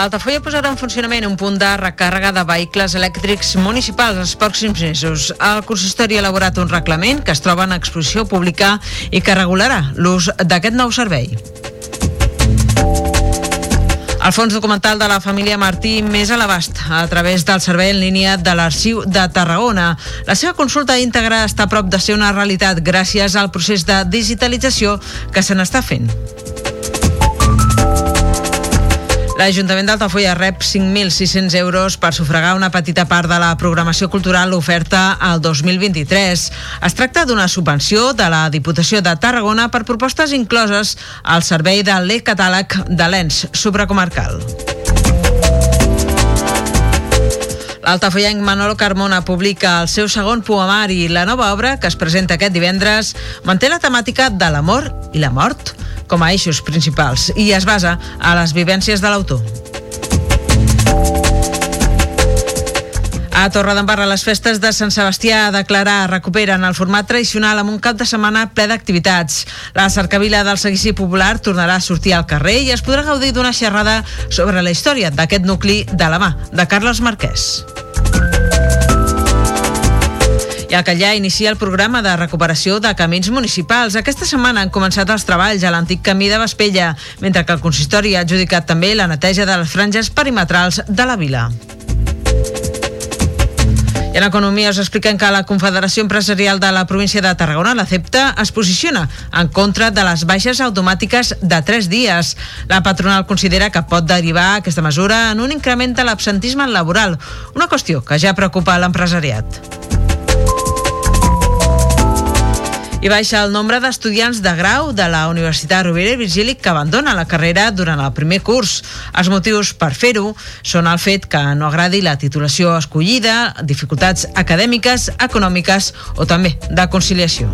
[0.00, 5.26] Altafulla posarà en funcionament un punt de recàrrega de vehicles elèctrics municipals els pròxims mesos.
[5.36, 8.78] El consistori ha elaborat un reglament que es troba en exposició pública
[9.10, 11.28] i que regularà l'ús d'aquest nou servei.
[14.20, 18.00] El fons documental de la família Martí més a l'abast a través del servei en
[18.00, 19.98] línia de l'Arxiu de Tarragona.
[20.24, 24.00] La seva consulta íntegra està a prop de ser una realitat gràcies al procés de
[24.08, 24.96] digitalització
[25.32, 26.08] que se n'està fent.
[29.40, 35.14] L'Ajuntament d'Altafulla rep 5.600 euros per sufragar una petita part de la programació cultural oferta
[35.16, 36.42] al 2023.
[36.84, 41.96] Es tracta d'una subvenció de la Diputació de Tarragona per propostes incloses al servei de
[42.04, 44.42] l'e-catàleg de l'ENS supracomarcal.
[47.80, 51.06] L'altafollenc Manolo Carmona publica el seu segon poemari.
[51.08, 53.16] La nova obra, que es presenta aquest divendres,
[53.48, 55.79] manté la temàtica de l'amor i la mort
[56.10, 59.40] com a eixos principals i es basa a les vivències de l'autor.
[63.40, 67.78] A Torredembarra, les festes de Sant Sebastià a declarar recuperen el format tradicional amb un
[67.80, 69.46] cap de setmana ple d'activitats.
[69.72, 73.56] La cercavila del seguici popular tornarà a sortir al carrer i es podrà gaudir d'una
[73.56, 77.48] xerrada sobre la història d'aquest nucli de la mà de Carles Marquès.
[80.70, 83.96] I el Catllà inicia el programa de recuperació de camins municipals.
[83.98, 88.14] Aquesta setmana han començat els treballs a l'antic camí de Vespella, mentre que el consistori
[88.14, 91.48] ha adjudicat també la neteja de les franges perimetrals de la vila.
[94.14, 97.86] I en economia us expliquen que la Confederació Empresarial de la província de Tarragona, la
[97.86, 102.36] CEPTA, es posiciona en contra de les baixes automàtiques de 3 dies.
[102.70, 107.18] La patronal considera que pot derivar aquesta mesura en un increment de l'absentisme laboral,
[107.58, 109.89] una qüestió que ja preocupa l'empresariat.
[113.00, 117.14] I baixa el nombre d'estudiants de grau de la Universitat Rovira i Virgili que abandona
[117.16, 118.80] la carrera durant el primer curs.
[119.16, 125.10] Els motius per fer-ho són el fet que no agradi la titulació escollida, dificultats acadèmiques,
[125.16, 127.48] econòmiques o també de conciliació.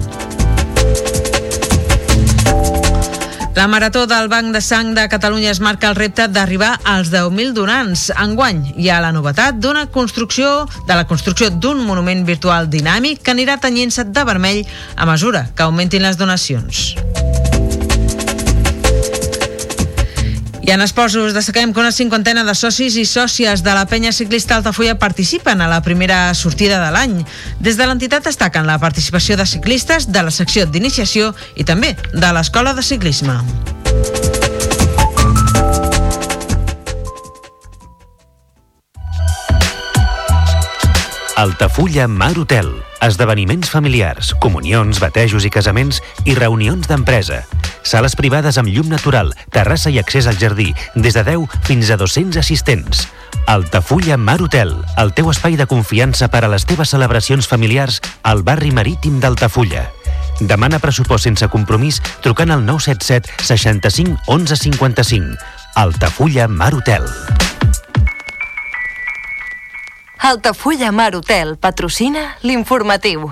[3.56, 7.54] La Marató del Banc de Sang de Catalunya es marca el repte d'arribar als 10.000
[7.56, 8.10] donants.
[8.12, 13.32] Enguany hi ha la novetat d'una construcció de la construcció d'un monument virtual dinàmic que
[13.32, 16.90] anirà tenyint-se de vermell a mesura que augmentin les donacions.
[20.66, 24.56] I en esports destaquem que una cinquantena de socis i sòcies de la penya ciclista
[24.56, 27.20] Altafulla participen a la primera sortida de l'any.
[27.62, 32.32] Des de l'entitat destaquen la participació de ciclistes de la secció d'iniciació i també de
[32.34, 33.38] l'escola de ciclisme.
[41.36, 42.72] Altafulla Mar Hotel.
[43.06, 47.44] Esdeveniments familiars, comunions, batejos i casaments i reunions d'empresa.
[47.86, 51.96] Sales privades amb llum natural, terrassa i accés al jardí, des de 10 fins a
[51.96, 53.06] 200 assistents.
[53.46, 58.42] Altafulla Mar Hotel, el teu espai de confiança per a les teves celebracions familiars al
[58.42, 59.86] barri marítim d'Altafulla.
[60.40, 65.38] Demana pressupost sense compromís trucant al 977 65 11 55.
[65.78, 67.06] Altafulla Mar Hotel.
[70.18, 73.30] Altafulla Mar Hotel patrocina l'informatiu.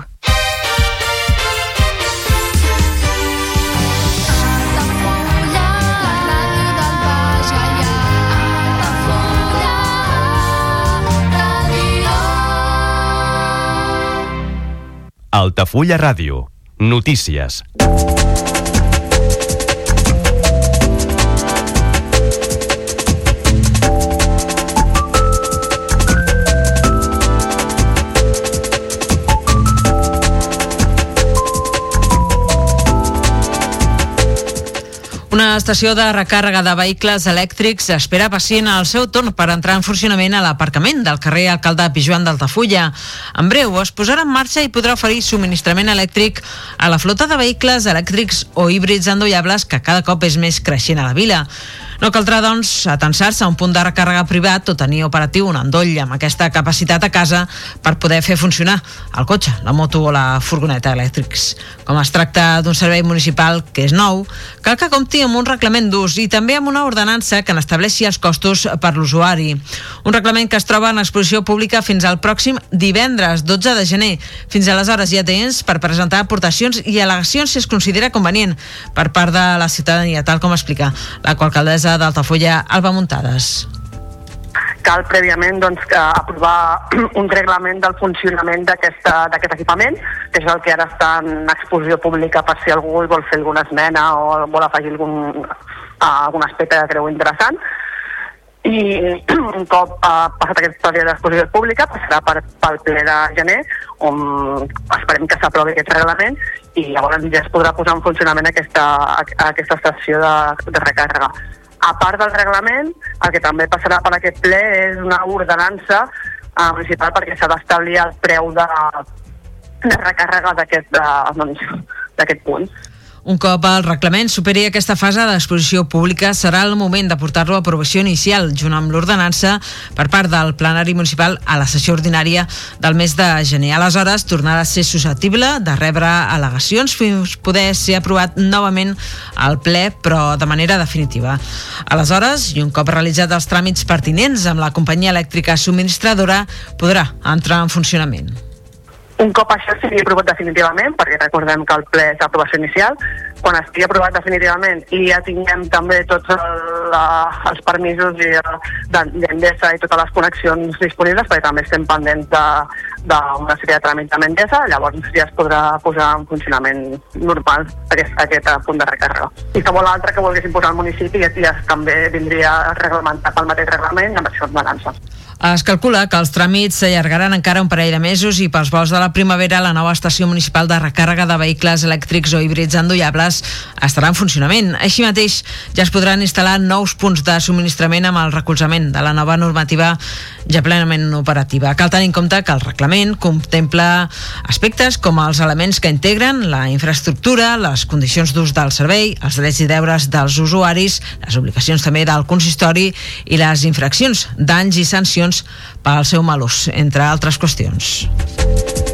[15.35, 16.47] Altafulla Ràdio.
[16.79, 17.61] Notícies.
[35.35, 39.83] Una estació de recàrrega de vehicles elèctrics espera pacient al seu torn per entrar en
[39.83, 42.85] funcionament a l'aparcament del carrer Alcalde Pijuan d'Altafulla.
[43.35, 46.39] En breu es posarà en marxa i podrà oferir subministrament elèctric
[46.79, 51.03] a la flota de vehicles elèctrics o híbrids endollables que cada cop és més creixent
[51.03, 51.43] a la vila.
[51.99, 55.93] No caldrà, doncs, atensar-se a un punt de recàrrega privat o tenir operatiu un endoll
[55.99, 57.45] amb aquesta capacitat a casa
[57.83, 58.81] per poder fer funcionar
[59.19, 61.55] el cotxe, la moto o la furgoneta elèctrics.
[61.85, 64.23] Com es tracta d'un servei municipal que és nou,
[64.65, 68.17] cal que compti amb un reglament d'ús i també amb una ordenança que n'estableixi els
[68.21, 69.53] costos per l'usuari.
[70.03, 74.11] Un reglament que es troba en exposició pública fins al pròxim divendres, 12 de gener.
[74.49, 78.57] Fins aleshores hi ha temps per presentar aportacions i al·legacions si es considera convenient
[78.97, 80.91] per part de la ciutadania, tal com explica
[81.23, 83.67] la alcaldessa d'Altafulla, Alba Muntades
[84.85, 86.57] cal prèviament doncs, aprovar
[87.21, 89.97] un reglament del funcionament d'aquest equipament,
[90.31, 93.65] que és el que ara està en exposició pública per si algú vol fer alguna
[93.65, 95.41] esmena o vol afegir algun,
[95.99, 97.57] algun aspecte que creu interessant.
[98.65, 98.77] I
[99.59, 103.59] un cop uh, passat aquest període d'exposició pública passarà per, pel ple de gener
[104.05, 104.23] on
[104.97, 106.39] esperem que s'aprovi aquest reglament
[106.73, 108.87] i llavors ja es podrà posar en funcionament aquesta,
[109.51, 110.33] aquesta estació de,
[110.65, 111.29] de recàrrega
[111.85, 112.89] a part del reglament,
[113.25, 117.99] el que també passarà per aquest ple és una ordenança uh, municipal perquè s'ha d'establir
[118.01, 118.67] el preu de,
[119.85, 120.99] de recàrrega d'aquest
[121.37, 121.63] doncs,
[122.45, 122.69] punt.
[123.25, 127.63] Un cop el reglament superi aquesta fase d'exposició pública, serà el moment de portar-lo a
[127.63, 129.55] aprovació inicial, junt amb l'ordenança,
[129.97, 132.45] per part del plenari municipal a la sessió ordinària
[132.85, 133.73] del mes de gener.
[133.73, 138.93] Aleshores, tornarà a ser susceptible de rebre al·legacions fins poder ser aprovat novament
[139.33, 141.39] al ple, però de manera definitiva.
[141.89, 146.43] Aleshores, i un cop realitzat els tràmits pertinents amb la companyia elèctrica subministradora,
[146.77, 148.35] podrà entrar en funcionament.
[149.23, 152.97] Un cop això sigui aprovat definitivament, perquè recordem que el ple és d'aprovació inicial,
[153.39, 156.43] quan estigui aprovat definitivament i ja tinguem també tots el,
[156.91, 157.05] la,
[157.51, 158.19] els permisos
[158.91, 164.19] d'Endesa i totes les connexions disponibles, perquè també estem pendents d'una sèrie de tràmits de
[164.25, 166.83] Mendesa, llavors ja es podrà posar en funcionament
[167.15, 167.63] normal
[167.95, 169.29] aquest, aquest punt de recàrrega.
[169.53, 173.71] I qualsevol altre que volguessin posar al municipi ja, ja també vindria reglamentat pel mateix
[173.77, 174.91] reglament amb això balança.
[175.35, 178.99] Es calcula que els tràmits s'allargaran encara un parell de mesos i pels vols de
[179.01, 183.41] la primavera la nova estació municipal de recàrrega de vehicles elèctrics o híbrids endollables
[183.83, 184.71] estarà en funcionament.
[184.79, 185.41] Així mateix
[185.75, 189.91] ja es podran instal·lar nous punts de subministrament amb el recolzament de la nova normativa
[190.47, 191.75] ja plenament operativa.
[191.75, 194.07] Cal tenir en compte que el reglament contempla
[194.47, 199.61] aspectes com els elements que integren la infraestructura, les condicions d'ús del servei, els drets
[199.61, 202.87] i deures dels usuaris, les obligacions també del consistori
[203.25, 205.34] i les infraccions, danys i sancions
[205.85, 208.84] pel seu mal ús, entre altres qüestions.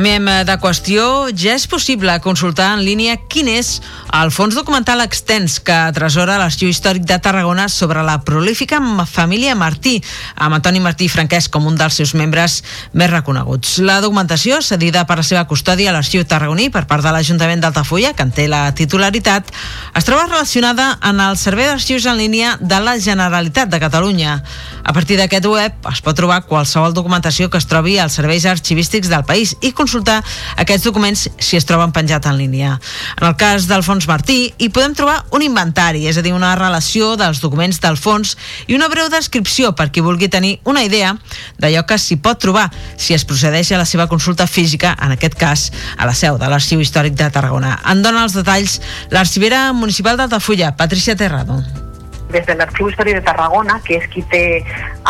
[0.00, 1.02] Canviem eh, de qüestió.
[1.36, 3.82] Ja és possible consultar en línia quin és
[4.16, 9.98] el fons documental extens que atresora l'Arxiu Històric de Tarragona sobre la prolífica família Martí,
[10.40, 12.62] amb Antoni Martí Franquès com un dels seus membres
[12.96, 13.74] més reconeguts.
[13.84, 18.14] La documentació, cedida per la seva custòdia a l'Arxiu Tarragoní per part de l'Ajuntament d'Altafulla,
[18.16, 19.52] que en té la titularitat,
[19.92, 24.40] es troba relacionada en el Servei d'Arxius en línia de la Generalitat de Catalunya.
[24.80, 29.12] A partir d'aquest web es pot trobar qualsevol documentació que es trobi als serveis arxivístics
[29.12, 29.89] del país i consultar
[30.56, 32.78] aquests documents si es troben penjats en línia.
[33.20, 36.54] En el cas del fons Martí, hi podem trobar un inventari, és a dir, una
[36.58, 41.14] relació dels documents del fons i una breu descripció per qui vulgui tenir una idea
[41.58, 45.38] d'allò que s'hi pot trobar si es procedeix a la seva consulta física, en aquest
[45.40, 47.78] cas a la seu de l'Arxiu Històric de Tarragona.
[47.90, 48.80] En dona els detalls
[49.10, 51.62] l'arxivera municipal d'Altafulla, Patricia Terrado
[52.30, 54.42] des de l'Arxiu Històric de Tarragona, que és qui té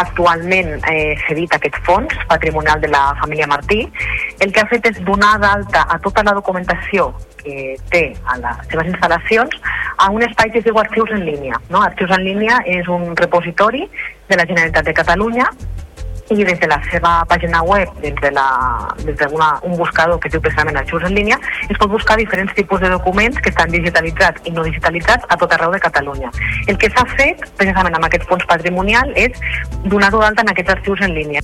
[0.01, 3.83] actualment eh, cedit aquest fons patrimonial de la família Martí,
[4.41, 7.11] el que ha fet és donar d'alta a tota la documentació
[7.41, 9.61] que té a les seves instal·lacions
[9.99, 11.61] a un espai que es diu Arxius en línia.
[11.71, 11.83] No?
[11.83, 13.87] Arxius en línia és un repositori
[14.29, 15.49] de la Generalitat de Catalunya
[16.31, 18.47] i des de la seva pàgina web, des de, la,
[19.03, 22.55] des de una, un buscador que diu precisament Arxius en línia, es pot buscar diferents
[22.55, 26.31] tipus de documents que estan digitalitzats i no digitalitzats a tot arreu de Catalunya.
[26.71, 29.35] El que s'ha fet, precisament amb aquest fons patrimonial, és
[29.91, 31.43] donar-ho d'alta en aquests arxius en línia.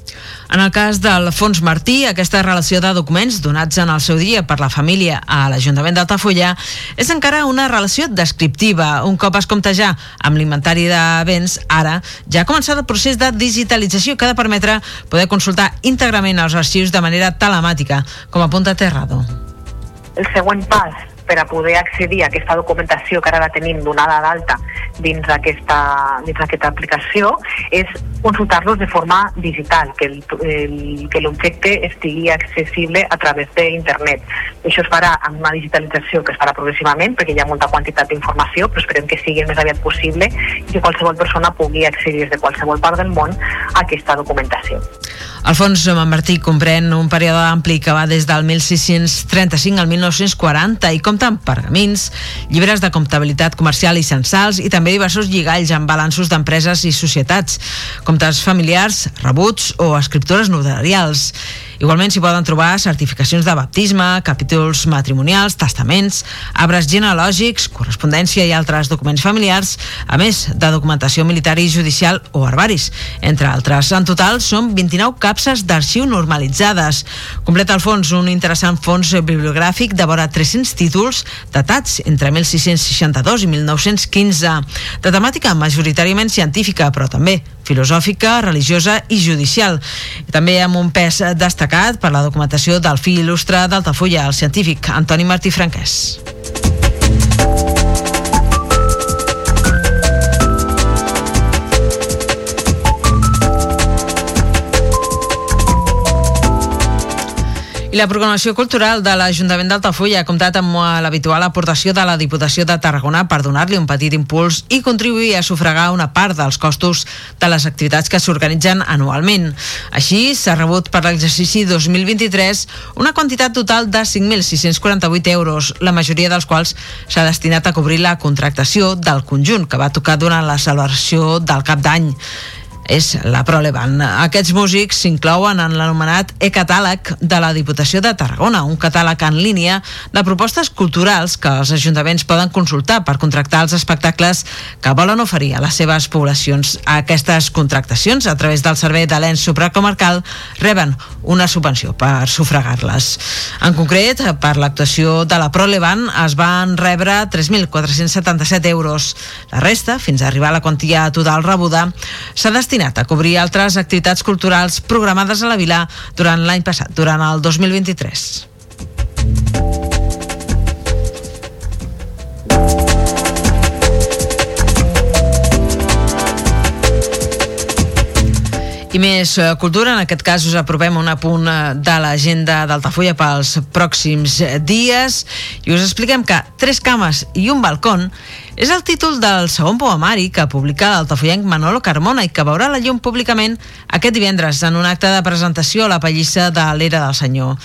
[0.54, 4.44] En el cas del fons Martí, aquesta relació de documents donats en el seu dia
[4.46, 6.54] per la família a l'Ajuntament d'Altafulla
[6.96, 9.02] és encara una relació descriptiva.
[9.08, 11.98] Un cop es compta ja amb l'inventari de béns, ara
[12.30, 14.75] ja ha començat el procés de digitalització que ha de permetre
[15.10, 19.22] poder consultar íntegrament els arxius de manera telemàtica, com apunta Terrado.
[20.16, 24.20] El següent pas per a poder accedir a aquesta documentació que ara la tenim donada
[24.24, 24.56] d'alta
[25.02, 25.78] dins d'aquesta
[26.26, 27.34] dins aplicació
[27.70, 27.86] és
[28.22, 34.22] consultar-los de forma digital, que l'objecte estigui accessible a través d'internet.
[34.64, 38.10] Això es farà amb una digitalització que es farà progressivament perquè hi ha molta quantitat
[38.10, 42.24] d'informació, però esperem que sigui el més aviat possible i que qualsevol persona pugui accedir
[42.24, 44.80] des de qualsevol part del món a aquesta documentació.
[45.46, 50.98] El fons Martí comprèn un període ampli que va des del 1635 al 1940 i
[50.98, 52.08] compta amb pergamins,
[52.50, 57.60] llibres de comptabilitat comercial i censals i també diversos lligalls amb balanços d'empreses i societats,
[58.02, 61.30] comptes familiars, rebuts o escriptures notarials.
[61.76, 66.22] Igualment s'hi poden trobar certificacions de baptisme, capítols matrimonials, testaments,
[66.56, 69.74] arbres genealògics, correspondència i altres documents familiars,
[70.08, 72.88] a més de documentació militar i judicial o herbaris,
[73.20, 73.92] entre altres.
[73.92, 77.02] En total són 29 capses d'arxiu normalitzades.
[77.44, 83.50] Completa el fons un interessant fons bibliogràfic de vora 300 títols datats entre 1662 i
[83.52, 84.54] 1915,
[85.04, 89.76] de temàtica majoritàriament científica, però també filosòfica, religiosa i judicial.
[90.32, 95.28] També amb un pes destacat per la documentació del fill il·lustre d'Altafulla, el científic Antoni
[95.28, 96.16] Martí Franquès.
[107.96, 112.66] I la programació cultural de l'Ajuntament d'Altafulla ha comptat amb l'habitual aportació de la Diputació
[112.68, 117.06] de Tarragona per donar-li un petit impuls i contribuir a sufragar una part dels costos
[117.40, 119.48] de les activitats que s'organitzen anualment.
[119.96, 122.66] Així, s'ha rebut per l'exercici 2023
[123.00, 126.76] una quantitat total de 5.648 euros, la majoria dels quals
[127.08, 131.64] s'ha destinat a cobrir la contractació del conjunt que va tocar durant la celebració del
[131.64, 132.12] cap d'any
[132.88, 133.98] és la Prolevan.
[134.00, 139.80] Aquests músics s'inclouen en l'anomenat e-catàleg de la Diputació de Tarragona, un catàleg en línia
[140.14, 144.44] de propostes culturals que els ajuntaments poden consultar per contractar els espectacles
[144.80, 146.76] que volen oferir a les seves poblacions.
[146.86, 150.22] Aquestes contractacions, a través del servei de l'ENS supracomarcal,
[150.62, 153.10] reben una subvenció per sufragar-les.
[153.66, 159.14] En concret, per l'actuació de la Prolevan es van rebre 3.477 euros.
[159.50, 161.88] La resta, fins a arribar a la quantia total rebuda,
[162.34, 166.92] s'ha destinat destinat a cobrir altres activitats culturals programades a la vila durant l'any passat,
[166.92, 168.46] durant el 2023.
[178.92, 183.12] I més eh, cultura, en aquest cas us aprovem un apunt eh, de l'agenda d'Altafulla
[183.16, 185.22] pels pròxims dies
[185.64, 188.08] i us expliquem que Tres cames i un balcón
[188.56, 192.78] és el títol del segon poemari que publica l'altafollenc Manolo Carmona i que veurà la
[192.80, 193.58] llum públicament
[193.92, 197.58] aquest divendres en un acte de presentació a la pallissa de l'Era del Senyor.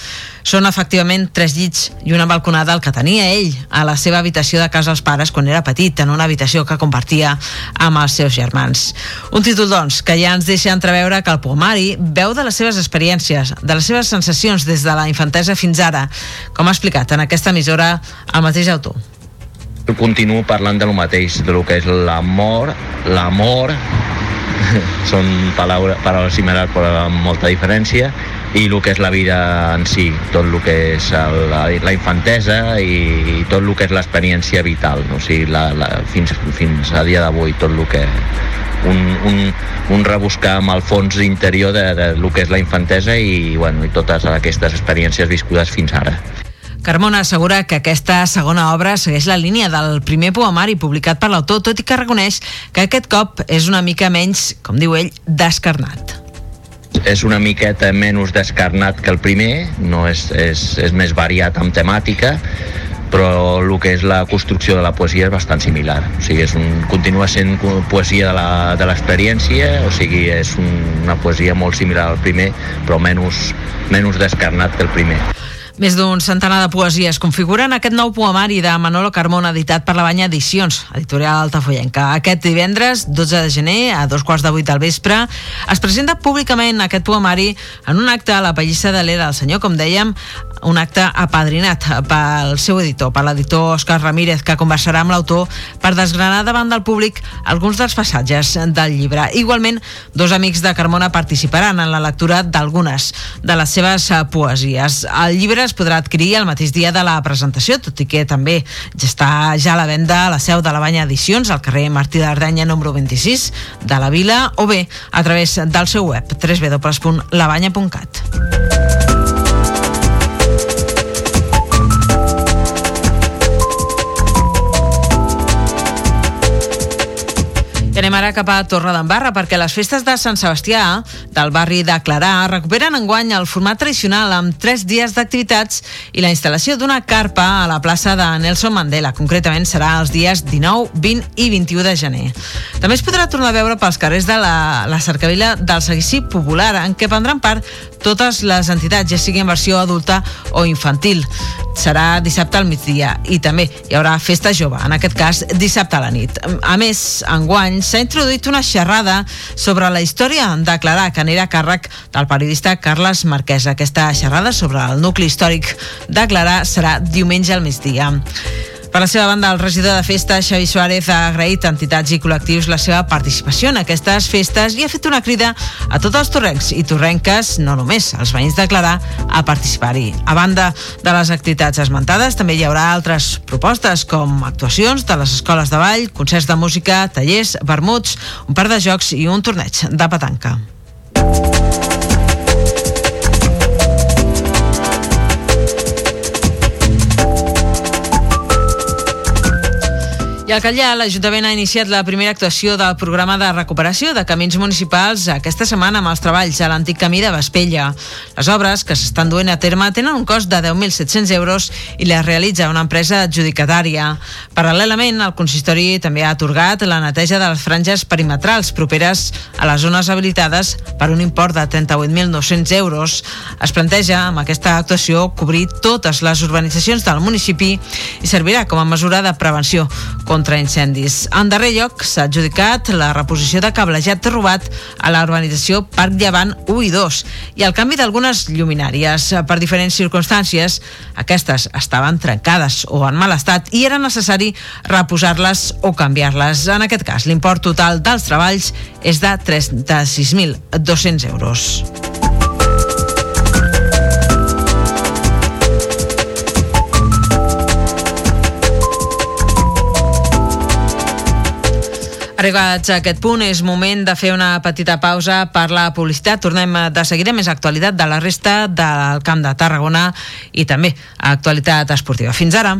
[0.43, 4.59] Són efectivament tres llits i una balconada el que tenia ell a la seva habitació
[4.59, 7.37] de casa als pares quan era petit, en una habitació que compartia
[7.79, 8.89] amb els seus germans.
[9.31, 12.81] Un títol, doncs, que ja ens deixa entreveure que el poemari veu de les seves
[12.81, 16.09] experiències, de les seves sensacions des de la infantesa fins ara,
[16.51, 17.93] com ha explicat en aquesta emissora
[18.33, 19.10] el mateix autor
[19.99, 22.73] continuo parlant de lo mateix, de lo que és l'amor,
[23.09, 23.73] l'amor,
[25.11, 28.11] són paraules, paraules similars però amb molta diferència,
[28.53, 29.37] i el que és la vida
[29.75, 32.97] en si, tot el que és la, la infantesa i,
[33.39, 35.21] i tot el que és l'experiència vital, no?
[35.21, 38.03] o sigui, la, la, fins, fins a dia d'avui tot el que
[38.91, 39.41] un, un,
[39.95, 43.85] un rebuscar amb el fons interior de, de lo que és la infantesa i, bueno,
[43.85, 46.17] i totes aquestes experiències viscudes fins ara.
[46.81, 51.61] Carmona assegura que aquesta segona obra segueix la línia del primer poemari publicat per l'autor,
[51.61, 52.41] tot i que reconeix
[52.73, 56.17] que aquest cop és una mica menys, com diu ell, descarnat
[57.07, 61.73] és una miqueta menys descarnat que el primer, no és, és, és més variat amb
[61.73, 62.35] temàtica,
[63.11, 65.99] però el que és la construcció de la poesia és bastant similar.
[66.17, 67.57] O sigui, és un, continua sent
[67.91, 68.31] poesia
[68.79, 70.69] de l'experiència, o sigui, és un,
[71.03, 72.51] una poesia molt similar al primer,
[72.87, 73.51] però menys,
[73.91, 75.19] menys descarnat que el primer.
[75.81, 80.03] Més d'un centenar de poesies configuren aquest nou poemari de Manolo Carmona editat per la
[80.05, 82.11] Banya Edicions, editorial altafollenca.
[82.19, 85.17] Aquest divendres, 12 de gener, a dos quarts de vuit del vespre,
[85.73, 87.55] es presenta públicament aquest poemari
[87.89, 90.13] en un acte a la Pallissa de l'Era del Senyor, com dèiem,
[90.63, 95.47] un acte apadrinat pel seu editor, per l'editor Òscar Ramírez, que conversarà amb l'autor
[95.81, 99.29] per desgranar davant del públic alguns dels passatges del llibre.
[99.37, 99.81] Igualment,
[100.13, 103.13] dos amics de Carmona participaran en la lectura d'algunes
[103.43, 105.05] de les seves poesies.
[105.25, 108.61] El llibre es podrà adquirir el mateix dia de la presentació, tot i que també
[108.95, 111.89] ja està ja a la venda a la seu de la Banya Edicions, al carrer
[111.89, 113.51] Martí d'Ardenya número 26
[113.85, 119.10] de la Vila, o bé a través del seu web www.labanya.cat.
[128.01, 131.03] anem ara cap a Torredembarra perquè les festes de Sant Sebastià
[131.35, 135.83] del barri de Clarà recuperen enguany el format tradicional amb tres dies d'activitats
[136.17, 139.13] i la instal·lació d'una carpa a la plaça de Nelson Mandela.
[139.13, 142.25] Concretament serà els dies 19, 20 i 21 de gener.
[142.81, 144.55] També es podrà tornar a veure pels carrers de la,
[144.89, 147.61] la cercavila del Seguici Popular en què prendran part
[148.01, 150.23] totes les entitats, ja sigui en versió adulta
[150.57, 151.21] o infantil.
[151.77, 156.01] Serà dissabte al migdia i també hi haurà festa jove, en aquest cas dissabte a
[156.03, 156.41] la nit.
[156.65, 159.17] A més, enguany s'ha introduït una xerrada
[159.59, 163.67] sobre la història de Clarà, que anirà a càrrec del periodista Carles Marquès.
[163.67, 165.73] Aquesta xerrada sobre el nucli històric
[166.07, 168.13] de Clarà serà diumenge al migdia.
[168.91, 172.17] Per la seva banda, el regidor de festa, Xavi Suárez, ha agraït a entitats i
[172.19, 175.53] col·lectius la seva participació en aquestes festes i ha fet una crida
[175.87, 178.97] a tots els torrencs i torrenques, no només els veïns de Clarà,
[179.31, 180.09] a participar-hi.
[180.27, 185.37] A banda de les activitats esmentades, també hi haurà altres propostes com actuacions de les
[185.39, 188.19] escoles de ball, concerts de música, tallers, vermuts,
[188.51, 190.57] un parc de jocs i un torneig de petanca.
[200.51, 204.57] I al Catllà, l'Ajuntament ha iniciat la primera actuació del programa de recuperació de camins
[204.59, 207.85] municipals aquesta setmana amb els treballs a l'antic camí de Vespella.
[208.35, 212.25] Les obres que s'estan duent a terme tenen un cost de 10.700 euros i les
[212.25, 214.09] realitza una empresa adjudicatària.
[214.51, 219.23] Paral·lelament, el consistori també ha atorgat la neteja de les franges perimetrals properes
[219.55, 223.21] a les zones habilitades per un import de 38.900 euros.
[223.63, 227.77] Es planteja amb aquesta actuació cobrir totes les urbanitzacions del municipi
[228.19, 229.87] i servirà com a mesura de prevenció
[230.27, 231.27] contra incendis.
[231.37, 234.65] En darrer lloc, s'ha adjudicat la reposició de cablejat robat
[234.99, 237.19] a la urbanització Parc Llevant 1 i 2
[237.61, 239.29] i el canvi d'algunes lluminàries.
[239.47, 240.79] Per diferents circumstàncies,
[241.15, 244.51] aquestes estaven trencades o en mal estat i era necessari
[244.89, 246.67] reposar-les o canviar-les.
[246.67, 252.50] En aquest cas, l'import total dels treballs és de 36.200 euros.
[262.41, 266.41] Arribats a aquest punt, és moment de fer una petita pausa per la publicitat.
[266.41, 270.07] Tornem de seguida més actualitat de la resta del Camp de Tarragona
[270.49, 270.95] i també
[271.35, 272.33] actualitat esportiva.
[272.33, 272.79] Fins ara.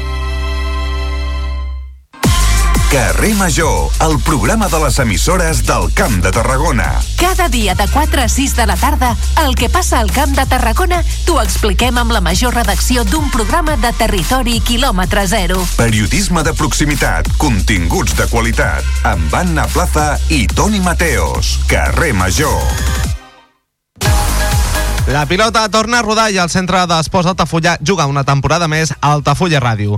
[2.91, 6.99] Carrer Major, el programa de les emissores del Camp de Tarragona.
[7.17, 10.45] Cada dia de 4 a 6 de la tarda, el que passa al Camp de
[10.45, 15.63] Tarragona t'ho expliquem amb la major redacció d'un programa de territori quilòmetre zero.
[15.77, 21.61] Periodisme de proximitat, continguts de qualitat, amb Anna Plaza i Toni Mateos.
[21.71, 22.59] Carrer Major.
[25.07, 29.15] La pilota torna a rodar i el centre d'esports Altafulla juga una temporada més a
[29.15, 29.97] Altafulla Ràdio.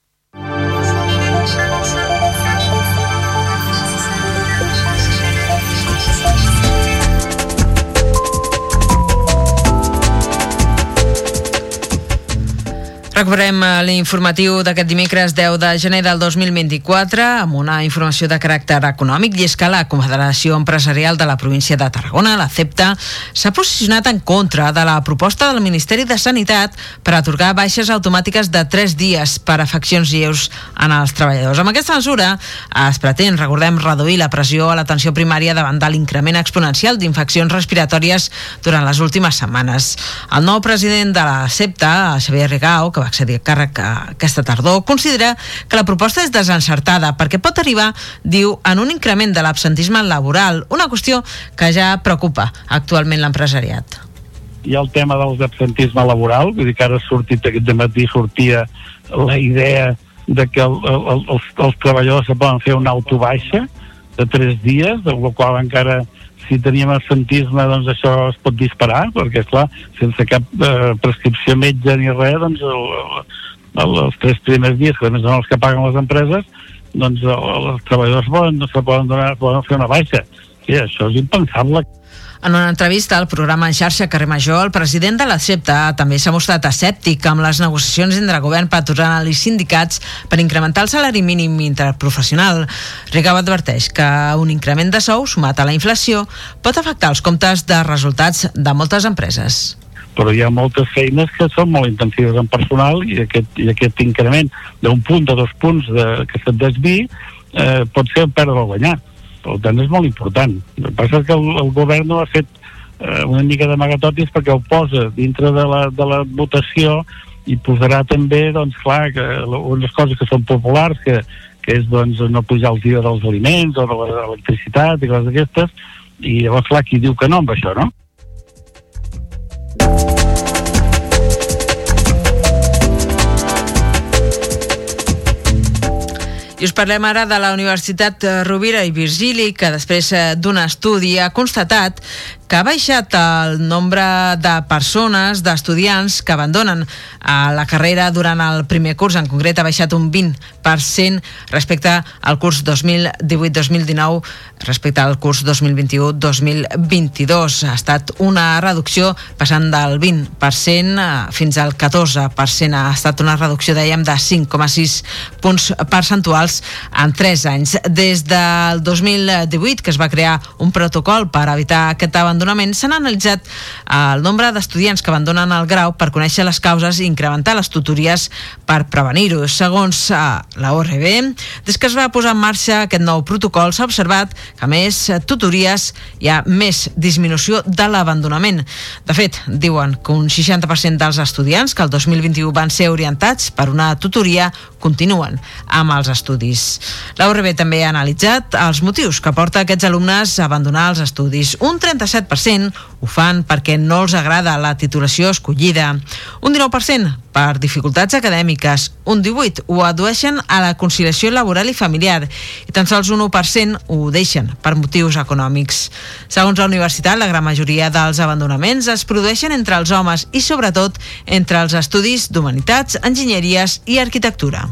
[13.21, 18.79] Recuperem eh, l'informatiu d'aquest dimecres 10 de gener del 2024 amb una informació de caràcter
[18.87, 23.51] econòmic i és que la Confederació Empresarial de la província de Tarragona, la CEPTA, s'ha
[23.53, 26.73] posicionat en contra de la proposta del Ministeri de Sanitat
[27.05, 30.47] per atorgar baixes automàtiques de 3 dies per afeccions lleus
[30.81, 31.61] en els treballadors.
[31.61, 32.31] Amb aquesta mesura
[32.87, 38.31] es pretén, recordem, reduir la pressió a l'atenció primària davant de l'increment exponencial d'infeccions respiratòries
[38.65, 39.93] durant les últimes setmanes.
[40.33, 44.85] El nou president de la CEPTA, Xavier Rigau, que va accedir a càrrec aquesta tardor,
[44.87, 45.35] considera
[45.67, 47.91] que la proposta és desencertada perquè pot arribar,
[48.23, 51.21] diu, en un increment de l'absentisme laboral, una qüestió
[51.59, 53.99] que ja preocupa actualment l'empresariat.
[54.63, 58.07] Hi ha el tema del absentisme laboral, vull dir que ara ha sortit aquest matí
[58.09, 58.63] sortia
[59.11, 59.91] la idea
[60.27, 63.65] de que el, el, els, els treballadors se poden fer una autobaixa
[64.17, 66.01] de tres dies, de la qual encara
[66.51, 71.95] si teníem absentisme doncs això es pot disparar perquè clar, sense cap eh, prescripció metge
[71.95, 72.83] ni res doncs el,
[73.79, 76.43] el, els tres primers dies que a més són els que paguen les empreses
[76.91, 80.19] doncs el, els treballadors poden, no se poden, donar, poden fer una baixa.
[80.65, 81.85] Sí, això és impensable
[82.43, 86.17] en una entrevista al programa en xarxa Carrer Major, el president de la CEPTA també
[86.19, 91.21] s'ha mostrat escèptic amb les negociacions entre govern, patronal i sindicats per incrementar el salari
[91.21, 92.65] mínim interprofessional.
[93.13, 94.07] Rigau adverteix que
[94.41, 96.25] un increment de sou sumat a la inflació
[96.65, 99.61] pot afectar els comptes de resultats de moltes empreses
[100.11, 104.01] però hi ha moltes feines que són molt intensives en personal i aquest, i aquest
[104.03, 104.49] increment
[104.83, 108.97] d'un punt o dos punts de, que se't desvi eh, pot ser perdre o guanyar
[109.43, 110.57] per tant, és molt important.
[110.77, 112.47] El que passa és que el, el govern no ha fet
[112.99, 117.01] eh, una mica d'amagatotis perquè ho posa dintre de la, de la votació
[117.49, 121.21] i posarà també, doncs, clar, que unes coses que són populars, que,
[121.65, 125.73] que és, doncs, no pujar el dia dels aliments o de l'electricitat i coses d'aquestes,
[126.21, 127.89] i llavors, clar, qui diu que no amb això, no?
[136.61, 141.15] I us parlem ara de la Universitat Rovira i Virgili, que després eh, d'un estudi
[141.17, 141.97] ha constatat
[142.51, 144.03] que ha baixat el nombre
[144.43, 146.83] de persones, d'estudiants que abandonen
[147.23, 149.15] a la carrera durant el primer curs.
[149.15, 154.19] En concret, ha baixat un 20% respecte al curs 2018-2019
[154.67, 157.63] respecte al curs 2021-2022.
[157.69, 162.75] Ha estat una reducció passant del 20% fins al 14%.
[162.75, 165.03] Ha estat una reducció, dèiem, de 5,6
[165.41, 167.79] punts percentuals en 3 anys.
[167.87, 172.95] Des del 2018, que es va crear un protocol per evitar aquest abandonament l'abandonament s'han
[172.95, 177.53] analitzat eh, el nombre d'estudiants que abandonen el grau per conèixer les causes i incrementar
[177.55, 178.29] les tutories
[178.65, 179.45] per prevenir-ho.
[179.47, 180.17] Segons eh,
[180.57, 181.05] la ORB,
[181.67, 185.91] des que es va posar en marxa aquest nou protocol s'ha observat que més tutories
[186.19, 188.63] hi ha més disminució de l'abandonament.
[189.05, 193.69] De fet, diuen que un 60% dels estudiants que el 2021 van ser orientats per
[193.69, 194.49] una tutoria
[194.81, 195.37] continuen
[195.69, 196.65] amb els estudis.
[197.19, 201.53] La URB també ha analitzat els motius que porta aquests alumnes a abandonar els estudis.
[201.61, 205.91] Un 37% ho fan perquè no els agrada la titulació escollida,
[206.41, 212.23] un 19% per dificultats acadèmiques, un 18% ho adueixen a la conciliació laboral i familiar
[212.23, 215.89] i tan sols un 1% ho deixen per motius econòmics.
[216.27, 220.99] Segons la universitat, la gran majoria dels abandonaments es produeixen entre els homes i sobretot
[221.25, 224.69] entre els estudis d'humanitats, enginyeries i arquitectura.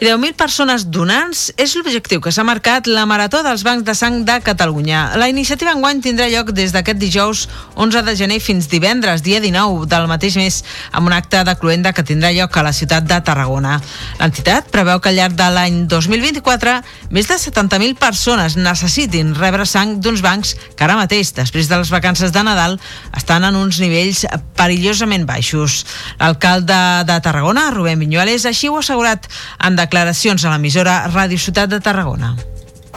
[0.00, 4.20] I 10.000 persones donants és l'objectiu que s'ha marcat la Marató dels Bancs de Sang
[4.22, 5.16] de Catalunya.
[5.18, 9.88] La iniciativa enguany tindrà lloc des d'aquest dijous 11 de gener fins divendres, dia 19
[9.90, 10.60] del mateix mes,
[10.92, 13.80] amb un acte de cluenda que tindrà lloc a la ciutat de Tarragona.
[14.20, 16.76] L'entitat preveu que al llarg de l'any 2024
[17.10, 21.90] més de 70.000 persones necessitin rebre sang d'uns bancs que ara mateix, després de les
[21.90, 22.78] vacances de Nadal,
[23.18, 24.22] estan en uns nivells
[24.54, 25.82] perillosament baixos.
[26.22, 26.78] L'alcalde
[27.10, 29.26] de Tarragona, Rubén Viñuales, així ho ha assegurat
[29.58, 32.34] en declaracions a l'emissora Ràdio Ciutat de Tarragona.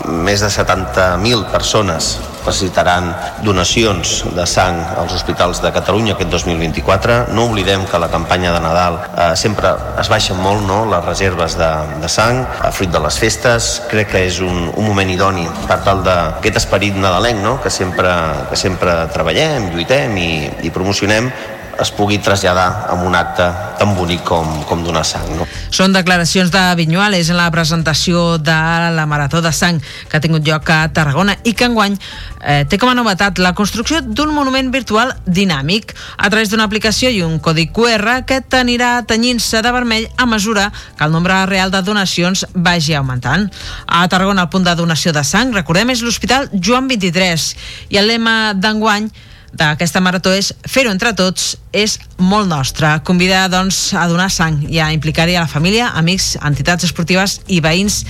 [0.01, 3.11] Més de 70.000 persones necessitaran
[3.45, 7.17] donacions de sang als hospitals de Catalunya aquest 2024.
[7.37, 11.55] No oblidem que la campanya de Nadal eh, sempre es baixen molt no, les reserves
[11.59, 11.69] de,
[12.01, 13.69] de sang a fruit de les festes.
[13.93, 18.11] Crec que és un, un moment idoni per tal d'aquest esperit nadalenc no, que, sempre,
[18.49, 20.31] que sempre treballem, lluitem i,
[20.65, 21.29] i promocionem
[21.79, 23.45] es pugui traslladar amb un acte
[23.79, 25.27] tan bonic com, com donar sang.
[25.37, 25.47] No?
[25.73, 28.57] Són declaracions de Vinyuales en la presentació de
[28.95, 29.79] la Marató de Sang
[30.09, 33.53] que ha tingut lloc a Tarragona i que enguany eh, té com a novetat la
[33.57, 38.93] construcció d'un monument virtual dinàmic a través d'una aplicació i un codi QR que t'anirà
[39.07, 43.49] tenyint-se de vermell a mesura que el nombre real de donacions vagi augmentant.
[43.87, 47.51] A Tarragona el punt de donació de sang, recordem, és l'Hospital Joan 23
[47.91, 49.09] i el lema d'enguany
[49.57, 52.89] d'aquesta marató és fer-ho entre tots és molt nostre.
[53.07, 57.61] Convida doncs, a donar sang i a implicar-hi a la família, amics, entitats esportives i
[57.63, 58.01] veïns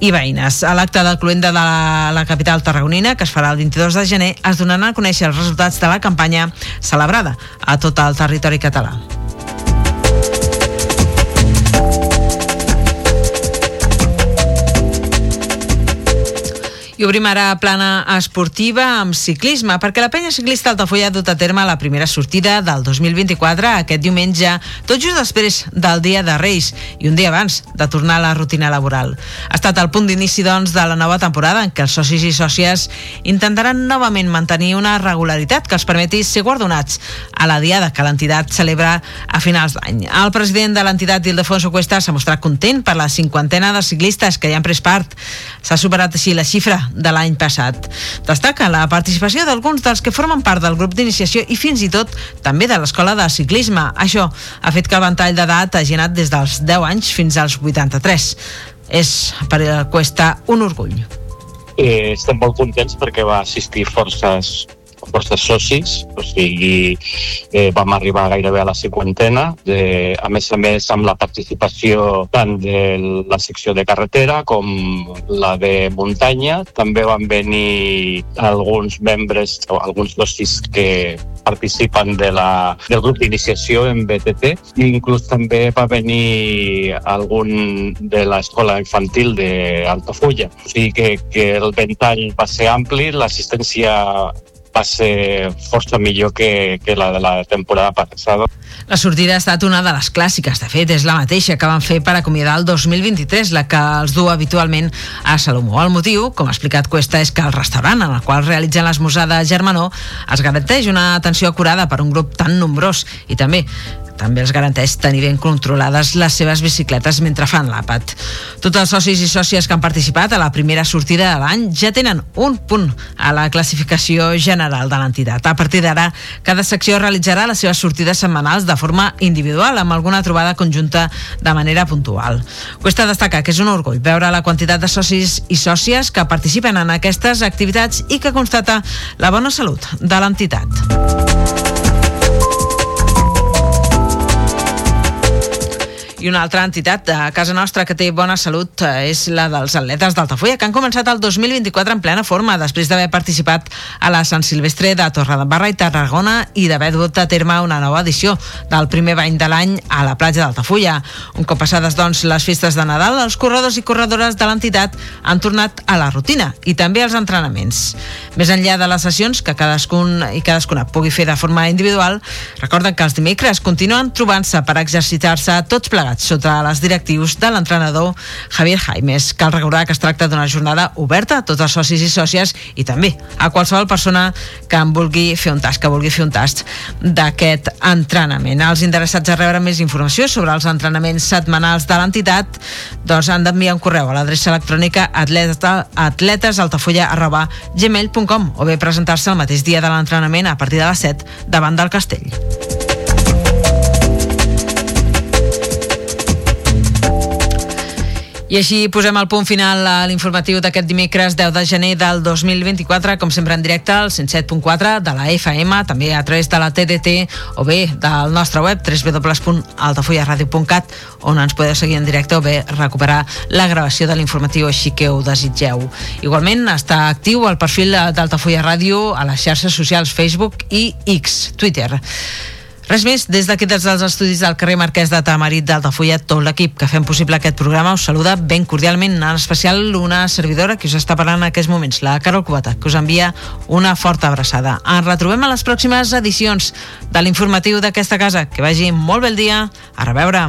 [0.00, 0.62] i veïnes.
[0.64, 4.06] A l'acte del cluenda de la, la capital tarragonina, que es farà el 22 de
[4.06, 8.62] gener, es donaran a conèixer els resultats de la campanya celebrada a tot el territori
[8.62, 9.17] català.
[16.98, 21.36] I obrim ara plana esportiva amb ciclisme, perquè la penya ciclista Altafulla ha dut a
[21.38, 26.72] terme la primera sortida del 2024 aquest diumenge, tot just després del dia de Reis
[26.98, 29.12] i un dia abans de tornar a la rutina laboral.
[29.46, 32.32] Ha estat el punt d'inici, doncs, de la nova temporada en què els socis i
[32.34, 32.88] sòcies
[33.22, 36.98] intentaran novament mantenir una regularitat que els permeti ser guardonats
[37.30, 38.96] a la diada que l'entitat celebra
[39.28, 40.08] a finals d'any.
[40.24, 44.50] El president de l'entitat, Ildefonso Cuesta, s'ha mostrat content per la cinquantena de ciclistes que
[44.50, 45.14] hi han pres part.
[45.62, 47.88] S'ha superat així la xifra de l'any passat.
[48.26, 52.12] Destaca la participació d'alguns dels que formen part del grup d'iniciació i fins i tot
[52.44, 53.88] també de l'escola de ciclisme.
[53.96, 57.58] Això ha fet que el ventall d'edat hagi anat des dels 10 anys fins als
[57.62, 58.28] 83.
[58.88, 59.60] És per
[59.92, 60.96] Cuesta un orgull.
[61.78, 64.66] Eh, estem molt contents perquè va assistir forces
[65.10, 66.96] forces socis, o sigui,
[67.52, 72.26] eh, vam arribar gairebé a la cinquantena, de, a més a més amb la participació
[72.32, 74.68] tant de la secció de carretera com
[75.28, 76.62] la de muntanya.
[76.76, 81.18] També van venir alguns membres, o alguns socis que
[81.48, 88.24] participen de la, del grup d'iniciació en BTT i inclús també va venir algun de
[88.28, 90.50] l'escola infantil d'Altafulla.
[90.64, 93.94] O sigui que, que el ventall va ser ampli, l'assistència
[94.78, 98.46] va ser força millor que, que la de la temporada passada.
[98.88, 101.82] La sortida ha estat una de les clàssiques, de fet, és la mateixa que van
[101.84, 104.90] fer per acomiadar el 2023, la que els du habitualment
[105.24, 105.80] a Salomó.
[105.82, 109.26] El motiu, com ha explicat Cuesta, és que el restaurant en el qual realitzen l'esmorzar
[109.30, 109.88] de Germanó
[110.32, 113.64] es garanteix una atenció acurada per un grup tan nombrós i també
[114.18, 118.14] també els garanteix tenir ben controlades les seves bicicletes mentre fan l'àpat.
[118.64, 121.92] Tots els socis i sòcies que han participat a la primera sortida de l'any ja
[121.94, 125.46] tenen un punt a la classificació general de l'entitat.
[125.46, 126.08] A partir d'ara,
[126.42, 131.08] cada secció realitzarà les seves sortides setmanals de forma individual, amb alguna trobada conjunta
[131.40, 132.42] de manera puntual.
[132.82, 136.76] Cuesta destacar que és un orgull veure la quantitat de socis i sòcies que participen
[136.76, 138.82] en aquestes activitats i que constata
[139.18, 141.77] la bona salut de l'entitat.
[146.18, 149.76] I una altra entitat de casa nostra que té bona salut eh, és la dels
[149.78, 153.68] atletes d'Altafulla, que han començat el 2024 en plena forma, després d'haver participat
[154.02, 158.00] a la Sant Silvestre de Torredembarra i Tarragona i d'haver dut a terme una nova
[158.02, 158.34] edició
[158.72, 160.96] del primer bany de l'any a la platja d'Altafulla.
[161.38, 165.38] Un cop passades, doncs, les festes de Nadal, els corredors i corredores de l'entitat han
[165.38, 167.94] tornat a la rutina i també als entrenaments.
[168.34, 172.18] Més enllà de les sessions que cadascun i cadascuna pugui fer de forma individual,
[172.58, 177.50] recorden que els dimecres continuen trobant-se per exercitar-se tots plegats plegats sota les directius de
[177.50, 178.14] l'entrenador
[178.50, 179.34] Javier Jaimes.
[179.34, 182.84] Cal recordar que es tracta d'una jornada oberta a tots els socis i sòcies i
[182.84, 184.32] també a qualsevol persona
[184.68, 186.64] que en vulgui fer un tast, que vulgui fer un tast
[187.02, 188.60] d'aquest entrenament.
[188.60, 192.60] Els interessats a rebre més informació sobre els entrenaments setmanals de l'entitat
[193.04, 199.30] doncs han d'enviar un correu a l'adreça electrònica atleta, atletesaltafulla arroba gmail.com o bé presentar-se
[199.30, 202.96] el mateix dia de l'entrenament a partir de les 7 davant del castell.
[208.48, 213.18] I així posem el punt final a l'informatiu d'aquest dimecres 10 de gener del 2024,
[213.20, 217.28] com sempre en directe al 107.4 de la FM, també a través de la TDT
[217.60, 220.96] o bé del nostre web www.altafullaradio.cat
[221.28, 225.12] on ens podeu seguir en directe o bé recuperar la gravació de l'informatiu així que
[225.12, 225.84] ho desitgeu.
[226.24, 232.00] Igualment està actiu el perfil d'Altafulla Ràdio a les xarxes socials Facebook i X, Twitter.
[232.88, 236.78] Res més, des d'aquí des dels estudis del carrer Marquès de Tamarit d'Altafulla, tot l'equip
[236.80, 240.96] que fem possible aquest programa us saluda ben cordialment, en especial una servidora que us
[240.96, 243.34] està parlant en aquests moments, la Carol Cubata, que us envia
[243.68, 244.78] una forta abraçada.
[244.88, 246.72] Ens retrobem a les pròximes edicions
[247.12, 248.48] de l'informatiu d'aquesta casa.
[248.48, 249.62] Que vagi molt bé el dia.
[249.68, 250.48] A reveure.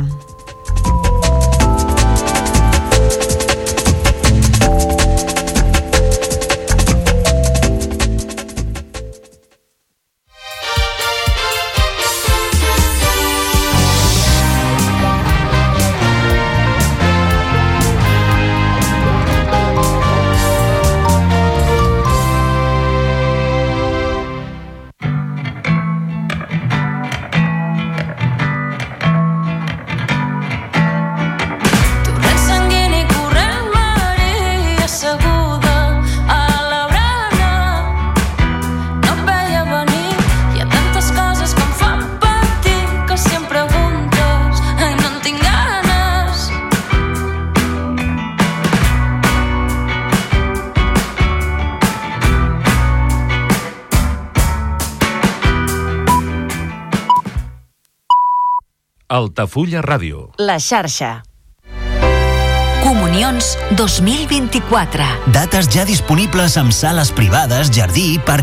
[59.49, 60.27] Altafulla Ràdio.
[60.37, 61.23] La xarxa.
[62.83, 65.07] Comunions 2024.
[65.33, 68.37] Dates ja disponibles amb sales privades, jardí, parc